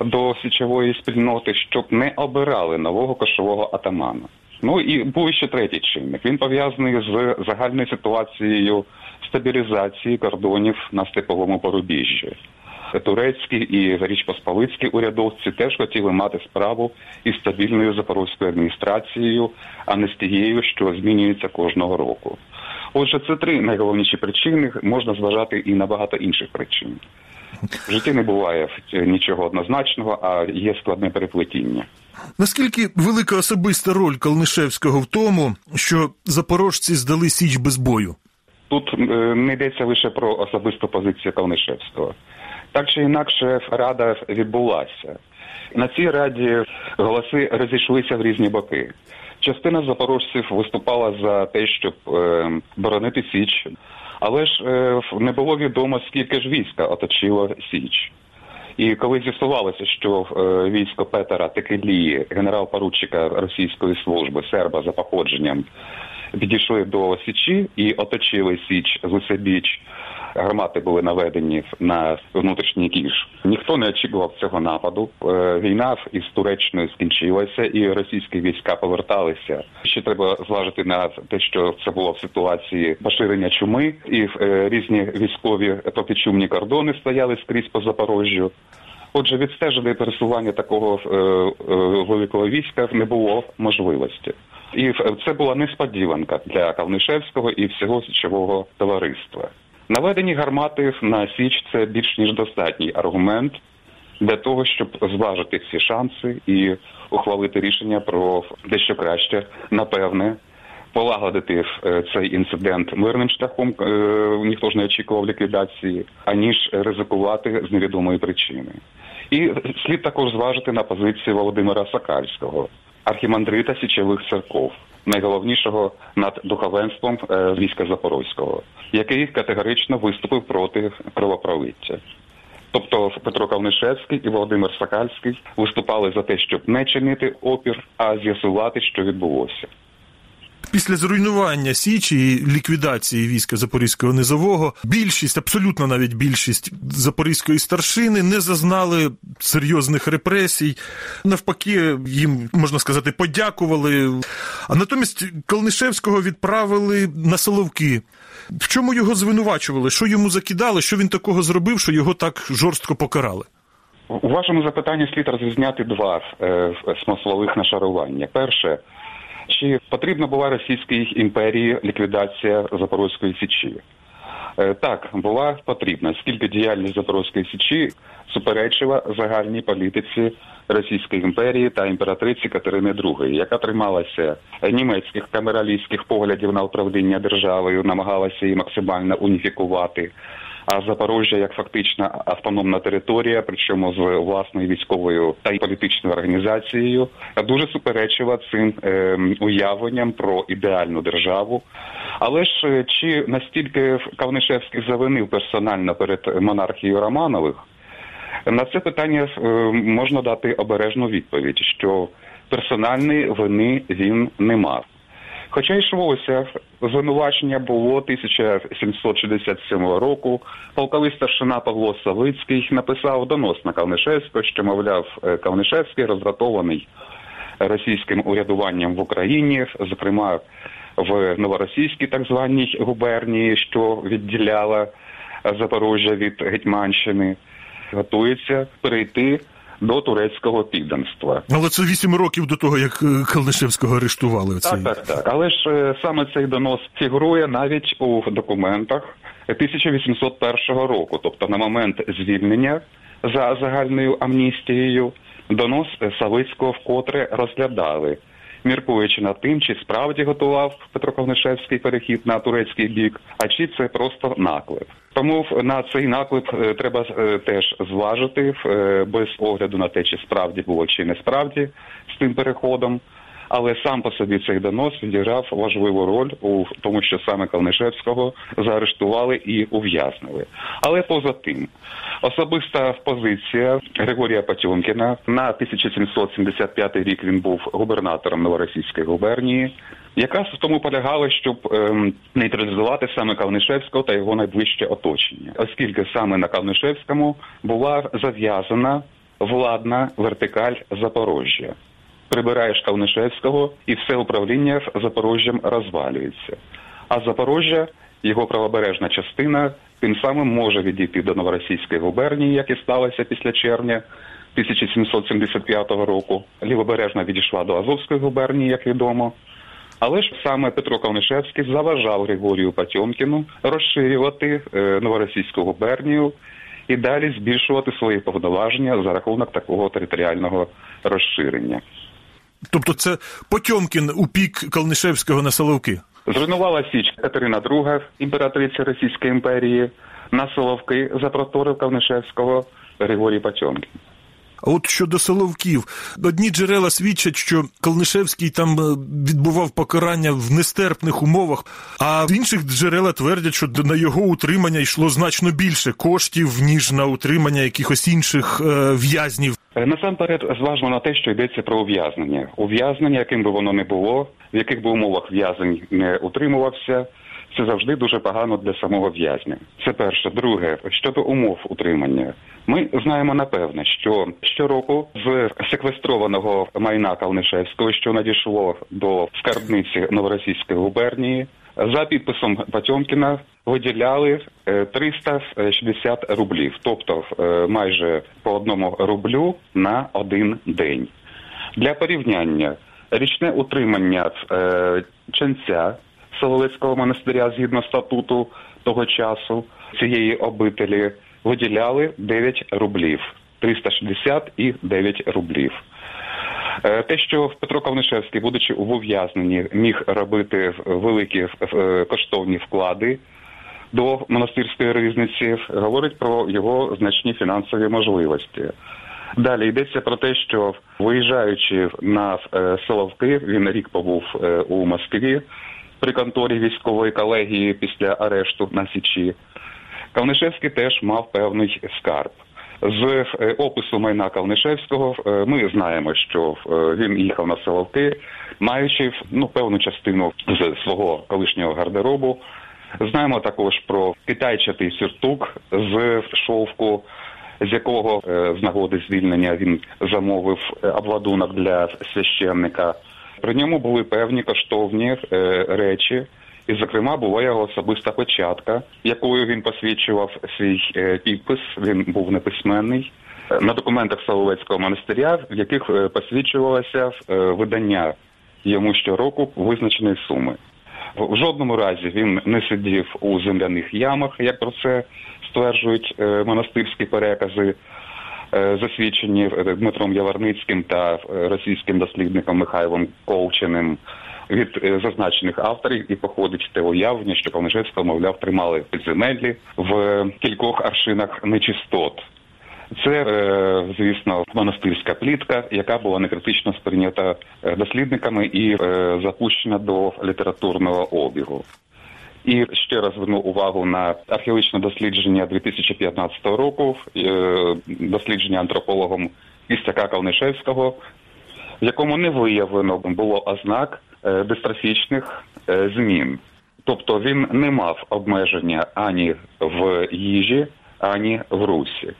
до 0.00 0.34
січової 0.42 0.94
спільноти, 0.94 1.54
щоб 1.54 1.84
не 1.90 2.12
обирали 2.16 2.78
нового 2.78 3.14
кошового 3.14 3.70
атамана. 3.72 4.28
Ну 4.62 4.80
і 4.80 5.04
був 5.04 5.32
ще 5.32 5.46
третій 5.46 5.80
чинник. 5.80 6.24
Він 6.24 6.38
пов'язаний 6.38 6.94
з 6.94 7.36
загальною 7.46 7.88
ситуацією 7.88 8.84
стабілізації 9.26 10.18
кордонів 10.18 10.88
на 10.92 11.06
степовому 11.06 11.58
порубіжжі 11.58 12.32
турецькі 13.00 13.56
і 13.56 14.06
річпосполицькі 14.06 14.86
урядовці 14.86 15.50
теж 15.50 15.76
хотіли 15.76 16.12
мати 16.12 16.40
справу 16.44 16.90
із 17.24 17.34
стабільною 17.34 17.94
запорозькою 17.94 18.50
адміністрацією, 18.50 19.50
а 19.86 19.96
не 19.96 20.08
з 20.08 20.16
тією, 20.16 20.62
що 20.62 20.94
змінюється 20.94 21.48
кожного 21.48 21.96
року. 21.96 22.38
Отже, 22.94 23.20
це 23.26 23.36
три 23.36 23.60
найголовніші 23.60 24.16
причини. 24.16 24.72
Можна 24.82 25.14
зважати 25.14 25.58
і 25.58 25.74
на 25.74 25.86
багато 25.86 26.16
інших 26.16 26.48
причин. 26.52 26.96
В 27.62 27.92
житті 27.92 28.12
не 28.12 28.22
буває 28.22 28.68
нічого 28.92 29.46
однозначного, 29.46 30.18
а 30.22 30.46
є 30.52 30.74
складне 30.80 31.10
переплетіння. 31.10 31.84
Наскільки 32.38 32.88
велика 32.96 33.36
особиста 33.36 33.92
роль 33.92 34.16
Калнишевського 34.16 35.00
в 35.00 35.06
тому, 35.06 35.54
що 35.74 36.10
запорожці 36.24 36.94
здали 36.94 37.28
січ 37.28 37.56
без 37.56 37.76
бою? 37.76 38.14
Тут 38.68 38.94
е, 38.94 38.96
не 39.34 39.52
йдеться 39.52 39.84
лише 39.84 40.10
про 40.10 40.36
особисту 40.36 40.88
позицію 40.88 41.32
Калнишевського. 41.32 42.14
Так 42.72 42.90
чи 42.90 43.02
інакше 43.02 43.60
рада 43.70 44.16
відбулася. 44.28 45.18
На 45.74 45.88
цій 45.88 46.10
раді 46.10 46.64
голоси 46.98 47.48
розійшлися 47.52 48.16
в 48.16 48.22
різні 48.22 48.48
боки. 48.48 48.92
Частина 49.40 49.82
запорожців 49.82 50.46
виступала 50.50 51.14
за 51.22 51.46
те, 51.46 51.66
щоб 51.66 51.94
е, 52.08 52.50
боронити 52.76 53.24
Січ, 53.32 53.66
але 54.20 54.46
ж 54.46 54.64
е, 54.64 55.00
не 55.20 55.32
було 55.32 55.56
відомо, 55.56 56.00
скільки 56.08 56.40
ж 56.40 56.48
війська 56.48 56.86
оточило 56.86 57.50
Січ. 57.70 58.12
І 58.76 58.94
коли 58.94 59.20
з'ясувалося, 59.20 59.86
що 59.86 60.26
е, 60.36 60.70
військо 60.70 61.04
Петера 61.04 61.48
Текелії, 61.48 62.26
генерал-поручика 62.30 63.28
російської 63.28 63.96
служби 64.04 64.42
серба 64.50 64.82
за 64.82 64.92
походженням, 64.92 65.64
підійшли 66.40 66.84
до 66.84 67.18
Січі 67.24 67.66
і 67.76 67.92
оточили 67.92 68.58
Січ 68.68 69.00
з 69.02 69.12
усебіч, 69.12 69.80
гармати 70.34 70.80
були 70.80 71.02
наведені 71.02 71.64
на 71.80 72.18
внутрішній 72.34 72.88
кіш. 72.88 73.28
Ніхто 73.44 73.76
не 73.76 73.88
очікував 73.88 74.34
цього 74.40 74.60
нападу. 74.60 75.08
Е, 75.24 75.58
війна 75.60 75.96
із 76.12 76.22
Туреччиною 76.34 76.88
скінчилася, 76.88 77.64
і 77.64 77.92
російські 77.92 78.40
війська 78.40 78.76
поверталися. 78.76 79.64
Ще 79.82 80.02
треба 80.02 80.36
зважити 80.48 80.84
на 80.84 81.08
те, 81.08 81.40
що 81.40 81.74
це 81.84 81.90
було 81.90 82.12
в 82.12 82.18
ситуації 82.18 82.94
поширення 82.94 83.50
чуми, 83.50 83.94
і 84.06 84.28
е, 84.40 84.68
різні 84.68 85.02
військові 85.02 85.74
протичумні 85.94 86.48
кордони 86.48 86.94
стояли 87.00 87.36
скрізь 87.36 87.68
по 87.68 87.80
Запорожжю. 87.80 88.50
Отже, 89.12 89.36
відстежити 89.36 89.94
пересування 89.94 90.52
такого 90.52 91.00
е, 91.06 91.08
великого 92.08 92.48
війська 92.48 92.88
не 92.92 93.04
було 93.04 93.44
можливості, 93.58 94.32
і 94.74 94.92
це 95.26 95.32
була 95.32 95.54
несподіванка 95.54 96.40
для 96.46 96.72
Кавнишевського 96.72 97.50
і 97.50 97.66
всього 97.66 98.02
січового 98.02 98.66
товариства. 98.78 99.48
Наведені 99.92 100.34
гармати 100.34 100.94
на 101.02 101.28
Січ 101.36 101.64
це 101.72 101.86
більш 101.86 102.18
ніж 102.18 102.34
достатній 102.34 102.92
аргумент 102.94 103.52
для 104.20 104.36
того, 104.36 104.64
щоб 104.64 104.88
зважити 105.16 105.56
всі 105.56 105.80
шанси 105.80 106.36
і 106.46 106.74
ухвалити 107.10 107.60
рішення 107.60 108.00
про 108.00 108.44
дещо 108.68 108.94
краще, 108.94 109.46
напевне, 109.70 110.36
полагодити 110.92 111.64
е, 111.84 112.04
цей 112.14 112.34
інцидент 112.34 112.96
мирним 112.96 113.30
шляхом. 113.30 113.74
Е, 113.80 113.84
ніхто 114.44 114.70
ж 114.70 114.78
не 114.78 114.84
очікував 114.84 115.26
ліквідації, 115.26 116.04
аніж 116.24 116.70
ризикувати 116.72 117.64
з 117.68 117.72
невідомої 117.72 118.18
причини. 118.18 118.72
І 119.30 119.50
слід 119.86 120.02
також 120.02 120.30
зважити 120.30 120.72
на 120.72 120.82
позицію 120.82 121.36
Володимира 121.36 121.86
Сакальського, 121.92 122.68
архімандрита 123.04 123.74
січових 123.74 124.20
церков 124.30 124.72
найголовнішого 125.06 125.92
над 126.16 126.40
духовенством 126.44 127.18
е, 127.30 127.52
війська 127.52 127.86
Запорозького, 127.86 128.62
який 128.92 129.26
категорично 129.26 129.98
виступив 129.98 130.42
проти 130.42 130.92
кровопролиття. 131.14 131.98
Тобто 132.70 133.10
Петро 133.24 133.48
Кавнишевський 133.48 134.20
і 134.24 134.28
Володимир 134.28 134.70
Сакальський 134.78 135.40
виступали 135.56 136.12
за 136.14 136.22
те, 136.22 136.38
щоб 136.38 136.68
не 136.68 136.84
чинити 136.84 137.34
опір, 137.40 137.88
а 137.96 138.18
з'ясувати, 138.18 138.80
що 138.80 139.02
відбулося. 139.02 139.66
Після 140.72 140.96
зруйнування 140.96 141.74
Січі 141.74 142.32
і 142.32 142.46
ліквідації 142.46 143.28
війська 143.28 143.56
Запорізького 143.56 144.12
низового 144.12 144.74
більшість, 144.84 145.38
абсолютно 145.38 145.86
навіть 145.86 146.14
більшість 146.14 146.72
запорізької 146.92 147.58
старшини 147.58 148.22
не 148.22 148.40
зазнали 148.40 149.10
серйозних 149.38 150.08
репресій. 150.08 150.76
Навпаки, 151.24 151.98
їм 152.06 152.50
можна 152.52 152.78
сказати, 152.78 153.12
подякували. 153.12 154.20
А 154.68 154.74
натомість 154.74 155.24
Калнишевського 155.46 156.22
відправили 156.22 157.08
на 157.16 157.36
Соловки. 157.36 158.02
В 158.50 158.68
чому 158.68 158.94
його 158.94 159.14
звинувачували? 159.14 159.90
Що 159.90 160.06
йому 160.06 160.30
закидали? 160.30 160.82
Що 160.82 160.96
він 160.96 161.08
такого 161.08 161.42
зробив, 161.42 161.80
що 161.80 161.92
його 161.92 162.14
так 162.14 162.46
жорстко 162.50 162.94
покарали? 162.94 163.44
У 164.08 164.28
вашому 164.28 164.62
запитанні 164.62 165.10
слід 165.14 165.28
розрізняти 165.28 165.84
два 165.84 166.20
е, 166.40 166.74
смислових 167.04 167.56
нашарування. 167.56 168.28
Перше. 168.32 168.78
Чи 169.60 169.80
потрібна 169.88 170.26
була 170.26 170.50
Російській 170.50 171.12
імперії 171.16 171.78
ліквідація 171.84 172.64
Запорозької 172.72 173.36
січі? 173.40 173.76
Е, 174.58 174.74
так, 174.74 175.08
була 175.12 175.58
потрібна, 175.64 176.14
скільки 176.20 176.48
діяльність 176.48 176.94
Запорозької 176.94 177.44
січі 177.44 177.88
суперечила 178.34 179.02
загальній 179.18 179.62
політиці 179.62 180.32
Російської 180.68 181.22
імперії 181.22 181.70
та 181.70 181.86
імператриці 181.86 182.48
Катерини 182.48 182.92
II, 182.92 183.28
яка 183.28 183.58
трималася 183.58 184.36
німецьких 184.72 185.28
камералістських 185.30 186.04
поглядів 186.04 186.52
на 186.52 186.62
управління 186.62 187.18
державою, 187.18 187.82
намагалася 187.84 188.46
її 188.46 188.56
максимально 188.56 189.16
уніфікувати. 189.20 190.10
А 190.66 190.80
Запорожжя 190.86 191.36
як 191.36 191.52
фактично 191.52 192.22
автономна 192.24 192.78
територія, 192.78 193.42
причому 193.42 193.94
з 193.94 193.98
власною 193.98 194.68
військовою 194.68 195.34
та 195.42 195.56
політичною 195.56 196.16
організацією, 196.16 197.08
дуже 197.44 197.66
суперечила 197.66 198.38
цим 198.50 198.74
е, 198.84 199.18
уявленням 199.40 200.12
про 200.12 200.44
ідеальну 200.48 201.02
державу. 201.02 201.62
Але 202.18 202.44
ж 202.44 202.50
е, 202.64 202.84
чи 202.88 203.24
настільки 203.28 203.98
Кавнишевський 204.16 204.84
завинив 204.88 205.28
персонально 205.28 205.94
перед 205.94 206.42
монархією 206.42 207.00
Романових? 207.00 207.56
На 208.46 208.64
це 208.64 208.80
питання 208.80 209.28
е, 209.38 209.48
можна 209.72 210.22
дати 210.22 210.52
обережну 210.52 211.08
відповідь, 211.08 211.58
що 211.58 212.08
персональної 212.48 213.24
вини 213.26 213.82
він 213.90 214.30
не 214.38 214.56
мав. 214.56 214.84
Хоча 215.50 215.74
йшлося, 215.74 216.46
звинувачення 216.88 217.58
було 217.58 217.96
1767 217.96 219.86
року. 219.86 220.40
Полковий 220.74 221.10
старшина 221.16 221.60
Павло 221.60 221.96
Савицький 222.04 222.68
написав 222.70 223.26
донос 223.26 223.64
на 223.64 223.72
Кавнишевського, 223.72 224.44
що 224.44 224.64
мовляв, 224.64 225.18
е, 225.24 225.36
Кавнишевський 225.36 226.04
роздратований 226.04 226.88
російським 227.58 228.22
урядуванням 228.24 228.94
в 228.94 229.00
Україні, 229.00 229.66
зокрема 229.80 230.40
в 230.96 231.34
новоросійській 231.38 232.06
так 232.06 232.22
званій 232.22 232.76
губернії, 232.80 233.56
що 233.56 234.02
відділяла 234.04 234.86
Запорожжя 235.58 236.14
від 236.14 236.42
Гетьманщини, 236.42 237.36
готується 237.92 238.66
перейти 238.80 239.40
до 239.82 240.00
турецького 240.00 240.64
підданства. 240.64 241.42
Але 241.50 241.68
це 241.68 241.82
вісім 241.82 242.14
років 242.14 242.46
до 242.46 242.56
того, 242.56 242.78
як 242.78 243.02
е, 243.02 243.06
Калнишевського 243.32 243.96
арештували. 243.96 244.60
Так, 244.60 244.82
так, 244.84 245.02
так. 245.02 245.22
Але 245.26 245.50
ж 245.50 245.70
е, 245.70 245.94
саме 246.02 246.26
цей 246.34 246.46
донос 246.46 246.80
фігурує 246.98 247.48
навіть 247.48 247.96
у 247.98 248.22
документах 248.30 249.02
1801 249.48 250.76
року, 250.76 251.20
тобто 251.22 251.48
на 251.48 251.56
момент 251.56 251.96
звільнення 252.08 252.80
за 253.22 253.56
загальною 253.60 254.16
амністією, 254.20 255.12
донос 255.50 255.86
Савицького 256.18 256.72
вкотре 256.72 257.28
розглядали, 257.32 258.18
міркуючи 258.64 259.22
над 259.22 259.40
тим, 259.40 259.60
чи 259.60 259.74
справді 259.74 260.24
готував 260.24 260.74
Петро 260.92 261.12
Ковнишевський 261.12 261.78
перехід 261.78 262.26
на 262.26 262.38
турецький 262.38 262.88
бік, 262.88 263.20
а 263.38 263.48
чи 263.48 263.68
це 263.78 263.88
просто 263.88 264.34
наклеп. 264.38 264.88
Тому 265.12 265.46
на 265.62 265.82
цей 265.82 266.06
наклеп 266.06 266.54
е, 266.54 266.74
треба 266.74 267.04
е, 267.18 267.38
теж 267.38 267.76
зважити 267.90 268.54
е, 268.66 269.04
без 269.08 269.28
огляду 269.38 269.78
на 269.78 269.88
те, 269.88 270.02
чи 270.02 270.16
справді 270.16 270.62
було 270.62 270.86
чи 270.86 271.04
не 271.04 271.14
справді 271.14 271.68
з 272.14 272.18
тим 272.18 272.34
переходом. 272.34 273.00
Але 273.54 273.76
сам 273.84 274.02
по 274.02 274.10
собі 274.10 274.38
цей 274.38 274.58
донос 274.58 275.02
відіграв 275.02 275.48
важливу 275.50 276.06
роль 276.06 276.30
у 276.40 276.64
тому, 276.80 277.02
що 277.02 277.18
саме 277.26 277.46
Калнишевського 277.46 278.32
заарештували 278.56 279.36
і 279.36 279.64
ув'язнили. 279.64 280.46
Але 280.82 281.02
поза 281.02 281.32
тим, 281.32 281.68
особиста 282.22 282.94
позиція 283.04 283.80
Григорія 283.98 284.42
Патьомкіна 284.42 285.16
на 285.26 285.50
1775 285.50 286.96
рік 286.96 287.24
він 287.24 287.40
був 287.40 287.60
губернатором 287.72 288.42
Новоросійської 288.42 289.06
губернії. 289.06 289.74
Якраз 290.16 290.46
в 290.46 290.58
тому 290.58 290.80
полягала, 290.80 291.30
щоб 291.30 291.68
ем, 291.72 292.14
нейтралізувати 292.34 293.08
саме 293.14 293.34
Калнишевського 293.34 294.04
та 294.04 294.14
його 294.14 294.34
найближче 294.34 294.86
оточення, 294.86 295.52
оскільки 295.56 296.06
саме 296.12 296.36
на 296.36 296.48
Калнишевському 296.48 297.36
була 297.62 298.10
зав'язана 298.22 299.02
владна 299.40 300.08
вертикаль 300.16 300.74
Запорожжя 300.90 301.74
прибираєш 302.32 302.80
Калнишевського, 302.80 303.70
і 303.86 303.94
все 303.94 304.16
управління 304.16 304.80
Запорожжям 305.02 305.60
розвалюється. 305.62 306.56
А 307.08 307.20
Запорожжя, 307.20 307.88
його 308.22 308.46
правобережна 308.46 309.08
частина, 309.08 309.70
тим 310.00 310.16
самим 310.16 310.46
може 310.46 310.82
відійти 310.82 311.22
до 311.22 311.34
новоросійської 311.34 312.00
губернії, 312.00 312.54
як 312.54 312.70
і 312.70 312.76
сталося 312.76 313.24
після 313.24 313.52
червня 313.52 314.02
1775 314.54 315.90
року. 315.90 316.44
Лівобережна 316.62 317.24
відійшла 317.24 317.64
до 317.64 317.76
Азовської 317.76 318.20
губернії, 318.20 318.70
як 318.70 318.86
відомо. 318.86 319.32
Але 320.00 320.22
ж 320.22 320.32
саме 320.44 320.70
Петро 320.70 320.98
Калнишевський 320.98 321.64
заважав 321.72 322.22
Григорію 322.22 322.72
Патьомкіну 322.72 323.44
розширювати 323.62 324.60
е, 324.74 324.98
новоросійську 325.02 325.62
губернію 325.62 326.32
і 326.88 326.96
далі 326.96 327.34
збільшувати 327.38 327.92
свої 327.92 328.18
повноваження 328.18 329.02
за 329.02 329.12
рахунок 329.12 329.52
такого 329.52 329.88
територіального 329.88 330.66
розширення. 331.04 331.80
Тобто 332.70 332.92
це 332.94 333.18
Потьомкін 333.50 334.10
у 334.16 334.26
пік 334.26 334.58
Калнишевського 334.70 335.42
на 335.42 335.50
Соловки? 335.50 336.00
Зруйнувала 336.26 336.84
Січ 336.92 337.14
Катерина 337.22 337.60
II, 337.60 338.00
імператриця 338.18 338.84
Російської 338.84 339.30
імперії, 339.32 339.90
на 340.30 340.48
Соловки 340.54 341.10
запроторив 341.22 341.78
Калнишевського 341.78 342.64
Григорій 342.98 343.40
Потьомкін. 343.40 343.90
А 344.66 344.70
от 344.70 344.86
щодо 344.86 345.18
Соловків, 345.18 346.14
одні 346.24 346.50
джерела 346.50 346.90
свідчать, 346.90 347.36
що 347.36 347.64
Калнишевський 347.80 348.50
там 348.50 348.68
е, 348.68 348.82
відбував 349.30 349.70
покарання 349.70 350.32
в 350.32 350.52
нестерпних 350.52 351.22
умовах, 351.22 351.64
а 352.00 352.26
інших 352.30 352.60
джерела 352.62 353.12
твердять, 353.12 353.54
що 353.54 353.66
на 353.84 353.96
його 353.96 354.20
утримання 354.20 354.80
йшло 354.80 355.08
значно 355.08 355.50
більше 355.50 355.92
коштів, 355.92 356.48
ніж 356.62 356.92
на 356.92 357.06
утримання 357.06 357.60
якихось 357.60 358.08
інших 358.08 358.60
е, 358.64 358.92
в'язнів. 358.94 359.56
Е, 359.76 359.86
насамперед 359.86 360.44
зважно 360.60 360.88
на 360.88 361.00
те, 361.00 361.14
що 361.14 361.30
йдеться 361.30 361.62
про 361.62 361.80
ув'язнення. 361.80 362.48
Ув'язнення, 362.56 363.18
яким 363.18 363.42
би 363.42 363.50
воно 363.50 363.72
не 363.72 363.84
було, 363.84 364.26
в 364.54 364.56
яких 364.56 364.82
би 364.82 364.90
умовах 364.90 365.32
в'язень 365.32 365.80
не 365.90 366.16
утримувався. 366.16 367.06
Це 367.56 367.66
завжди 367.66 367.96
дуже 367.96 368.18
погано 368.18 368.56
для 368.56 368.74
самого 368.74 369.10
в'язня. 369.10 369.56
Це 369.84 369.92
перше. 369.92 370.30
Друге, 370.30 370.78
щодо 370.90 371.22
умов 371.22 371.58
утримання, 371.68 372.34
ми 372.66 372.88
знаємо 373.04 373.34
напевне, 373.34 373.84
що 373.84 374.26
щороку 374.42 375.08
з 375.24 375.50
секвестрованого 375.70 376.68
майна 376.74 377.16
Калнишевського, 377.16 377.92
що 377.92 378.12
надійшло 378.12 378.76
до 378.90 379.28
скарбниці 379.34 380.06
новоросійської 380.10 380.78
губернії, 380.78 381.46
за 381.76 382.04
підписом 382.04 382.56
Потьомкіна 382.56 383.38
виділяли 383.66 384.40
360 384.92 386.30
е, 386.30 386.34
рублів, 386.34 386.74
тобто 386.82 387.24
е, 387.38 387.66
майже 387.66 388.22
по 388.42 388.52
одному 388.52 388.96
рублю 388.98 389.54
на 389.74 390.06
один 390.12 390.58
день. 390.66 391.08
Для 391.76 391.94
порівняння 391.94 392.76
річне 393.10 393.50
утримання 393.50 394.30
е, 394.52 395.02
ченця 395.32 395.94
Соловецького 396.40 396.96
монастиря 396.96 397.50
згідно 397.50 397.82
статуту 397.82 398.46
того 398.82 399.06
часу 399.06 399.64
цієї 399.98 400.36
обителі 400.36 401.12
виділяли 401.44 402.10
9 402.18 402.64
рублів, 402.72 403.20
360 403.60 404.52
і 404.56 404.74
9 404.82 405.22
рублів. 405.26 405.72
Е, 406.84 407.02
те, 407.02 407.18
що 407.18 407.50
Петро 407.60 407.80
Кавнишевський, 407.80 408.40
будучи 408.40 408.74
в 408.74 408.90
ув'язненні, 408.90 409.66
міг 409.72 410.02
робити 410.06 410.74
великі 410.86 411.48
е, 411.72 412.04
коштовні 412.04 412.56
вклади 412.56 413.18
до 413.92 414.26
монастирської 414.28 414.92
ризниці, 414.92 415.56
говорить 415.68 416.18
про 416.18 416.50
його 416.50 416.96
значні 416.98 417.34
фінансові 417.34 417.88
можливості. 417.88 418.62
Далі 419.36 419.68
йдеться 419.68 420.00
про 420.00 420.16
те, 420.16 420.34
що 420.34 420.74
виїжджаючи 420.98 421.88
на 422.02 422.38
е, 422.54 422.78
Соловки, 422.86 423.38
він 423.38 423.70
рік 423.70 423.88
побув 423.88 424.22
у 424.68 424.86
Москві 424.86 425.40
при 426.00 426.12
конторі 426.12 426.58
військової 426.58 427.12
колегії 427.12 427.74
після 427.74 428.16
арешту 428.20 428.68
на 428.72 428.86
Січі. 428.86 429.34
Кавнишевський 430.12 430.70
теж 430.70 431.02
мав 431.02 431.32
певний 431.32 431.80
скарб. 431.98 432.30
З 432.82 433.26
е, 433.40 433.54
опису 433.58 433.98
майна 433.98 434.28
Калнишевського 434.28 435.16
е, 435.26 435.30
ми 435.30 435.70
знаємо, 435.74 436.14
що 436.14 436.56
е, 436.66 436.70
він 436.94 437.18
їхав 437.18 437.46
на 437.46 437.56
Соловки, 437.56 438.16
маючи 438.60 439.12
ну 439.30 439.48
певну 439.48 439.78
частину 439.78 440.32
з 440.48 440.82
свого 440.84 441.24
колишнього 441.28 441.74
гардеробу. 441.74 442.38
Знаємо 443.00 443.40
також 443.40 443.78
про 443.78 444.14
китайчатий 444.26 444.90
сюртук 444.90 445.56
з 445.72 446.22
шовку, 446.46 447.02
з 447.60 447.72
якого 447.72 448.20
з 448.58 448.62
нагоди 448.62 449.02
звільнення 449.08 449.56
він 449.56 449.80
замовив 450.00 450.58
обладунок 450.82 451.54
для 451.54 451.88
священника. 452.14 452.94
При 453.40 453.54
ньому 453.54 453.78
були 453.78 454.04
певні 454.04 454.42
коштовні 454.42 455.16
речі. 455.68 456.26
І, 456.68 456.74
зокрема, 456.74 457.16
була 457.16 457.42
його 457.42 457.62
особиста 457.62 458.12
печатка, 458.12 458.82
якою 459.04 459.46
він 459.46 459.62
посвідчував 459.62 460.36
свій 460.58 460.80
е, 460.96 461.18
підпис. 461.18 461.60
Він 461.78 462.04
був 462.08 462.32
неписьменний 462.32 463.12
е, 463.50 463.60
на 463.60 463.72
документах 463.72 464.18
Соловецького 464.26 464.78
монастиря, 464.78 465.38
в 465.50 465.54
яких 465.54 465.90
е, 465.90 466.08
посвідчувалося 466.08 467.10
видання 467.28 468.14
йому 468.64 468.94
щороку 468.94 469.52
визначеної 469.56 470.16
суми. 470.28 470.56
В 471.16 471.36
жодному 471.36 471.76
разі 471.76 472.08
він 472.14 472.40
не 472.44 472.62
сидів 472.68 473.16
у 473.20 473.40
земляних 473.40 473.94
ямах, 473.94 474.36
як 474.38 474.58
про 474.58 474.72
це 474.82 475.04
стверджують 475.50 476.14
монастирські 476.46 477.04
перекази, 477.04 477.74
засвідчені 478.52 479.50
Дмитром 479.76 480.12
Яворницьким 480.12 480.82
та 480.82 481.18
російським 481.28 481.98
дослідником 481.98 482.58
Михайлом 482.58 483.06
Ковченим 483.24 483.98
від 484.52 484.80
е, 484.84 485.00
зазначених 485.02 485.58
авторів 485.58 486.12
і 486.12 486.16
походить 486.16 486.70
те 486.72 486.80
уявлення, 486.80 487.34
що 487.34 487.50
Павнишевського, 487.50 488.04
мовляв, 488.04 488.40
тримали 488.40 488.84
підземеллі 488.90 489.56
в 489.76 490.24
кількох 490.40 490.80
аршинах 490.80 491.44
нечистот. 491.44 492.22
Це, 493.04 493.10
е, 493.10 493.94
звісно, 493.98 494.44
монастирська 494.54 495.14
плітка, 495.14 495.64
яка 495.70 495.98
була 495.98 496.18
некритично 496.18 496.72
сприйнята 496.72 497.34
е, 497.62 497.76
дослідниками 497.76 498.46
і 498.46 498.76
запущена 499.22 499.78
до 499.78 500.12
літературного 500.24 501.24
обігу. 501.24 501.64
І 502.44 502.66
ще 502.72 503.00
раз 503.00 503.14
зверну 503.14 503.38
увагу 503.38 503.84
на 503.86 504.14
археологічне 504.28 504.78
дослідження 504.80 505.46
2015 505.46 506.44
року, 506.44 506.96
дослідження 507.86 508.60
антропологом 508.60 509.30
Істяка 509.68 510.06
Калнишевського, 510.06 510.94
в 511.82 511.84
якому 511.84 512.16
не 512.16 512.30
виявлено 512.30 512.98
було 512.98 513.42
ознак 513.46 514.02
Е, 514.24 514.44
дистрофічних 514.44 515.44
е, 515.68 515.92
змін. 515.96 516.38
Тобто 516.84 517.20
він 517.20 517.46
не 517.52 517.70
мав 517.70 518.06
обмеження 518.10 518.86
ані 518.94 519.34
в 519.60 520.08
їжі, 520.12 520.66
ані 520.98 521.40
в 521.50 521.64
русі. 521.64 522.12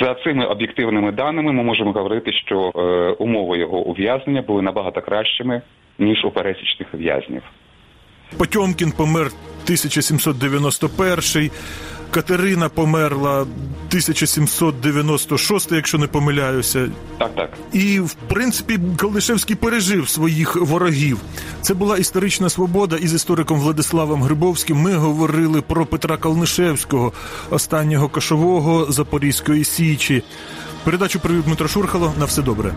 За 0.00 0.14
цими 0.24 0.46
об'єктивними 0.46 1.12
даними 1.12 1.52
ми 1.52 1.62
можемо 1.62 1.92
говорити, 1.92 2.32
що 2.32 2.72
е, 2.74 2.80
умови 3.18 3.58
його 3.58 3.78
ув'язнення 3.78 4.42
були 4.42 4.62
набагато 4.62 5.00
кращими 5.00 5.62
ніж 5.98 6.24
у 6.24 6.30
пересічних 6.30 6.88
в'язнів. 6.94 7.42
Потьомкін 8.38 8.92
помер 8.92 9.26
1791 9.64 11.50
Катерина 12.12 12.68
померла 12.68 13.40
1796, 13.40 15.72
якщо 15.72 15.98
не 15.98 16.06
помиляюся. 16.06 16.88
Так, 17.18 17.34
так. 17.34 17.50
І 17.72 18.00
в 18.00 18.14
принципі 18.14 18.80
Калнишевський 18.96 19.56
пережив 19.56 20.08
своїх 20.08 20.56
ворогів. 20.56 21.18
Це 21.60 21.74
була 21.74 21.98
історична 21.98 22.48
свобода. 22.48 22.96
І 22.96 23.08
з 23.08 23.14
істориком 23.14 23.60
Владиславом 23.60 24.22
Грибовським 24.22 24.76
ми 24.76 24.94
говорили 24.94 25.60
про 25.60 25.86
Петра 25.86 26.16
Калнишевського, 26.16 27.12
останнього 27.50 28.08
кошового 28.08 28.92
Запорізької 28.92 29.64
Січі. 29.64 30.22
Передачу 30.84 31.20
привів 31.20 31.42
Дмитро 31.42 31.68
Шурхало. 31.68 32.12
На 32.18 32.24
все 32.24 32.42
добре. 32.42 32.74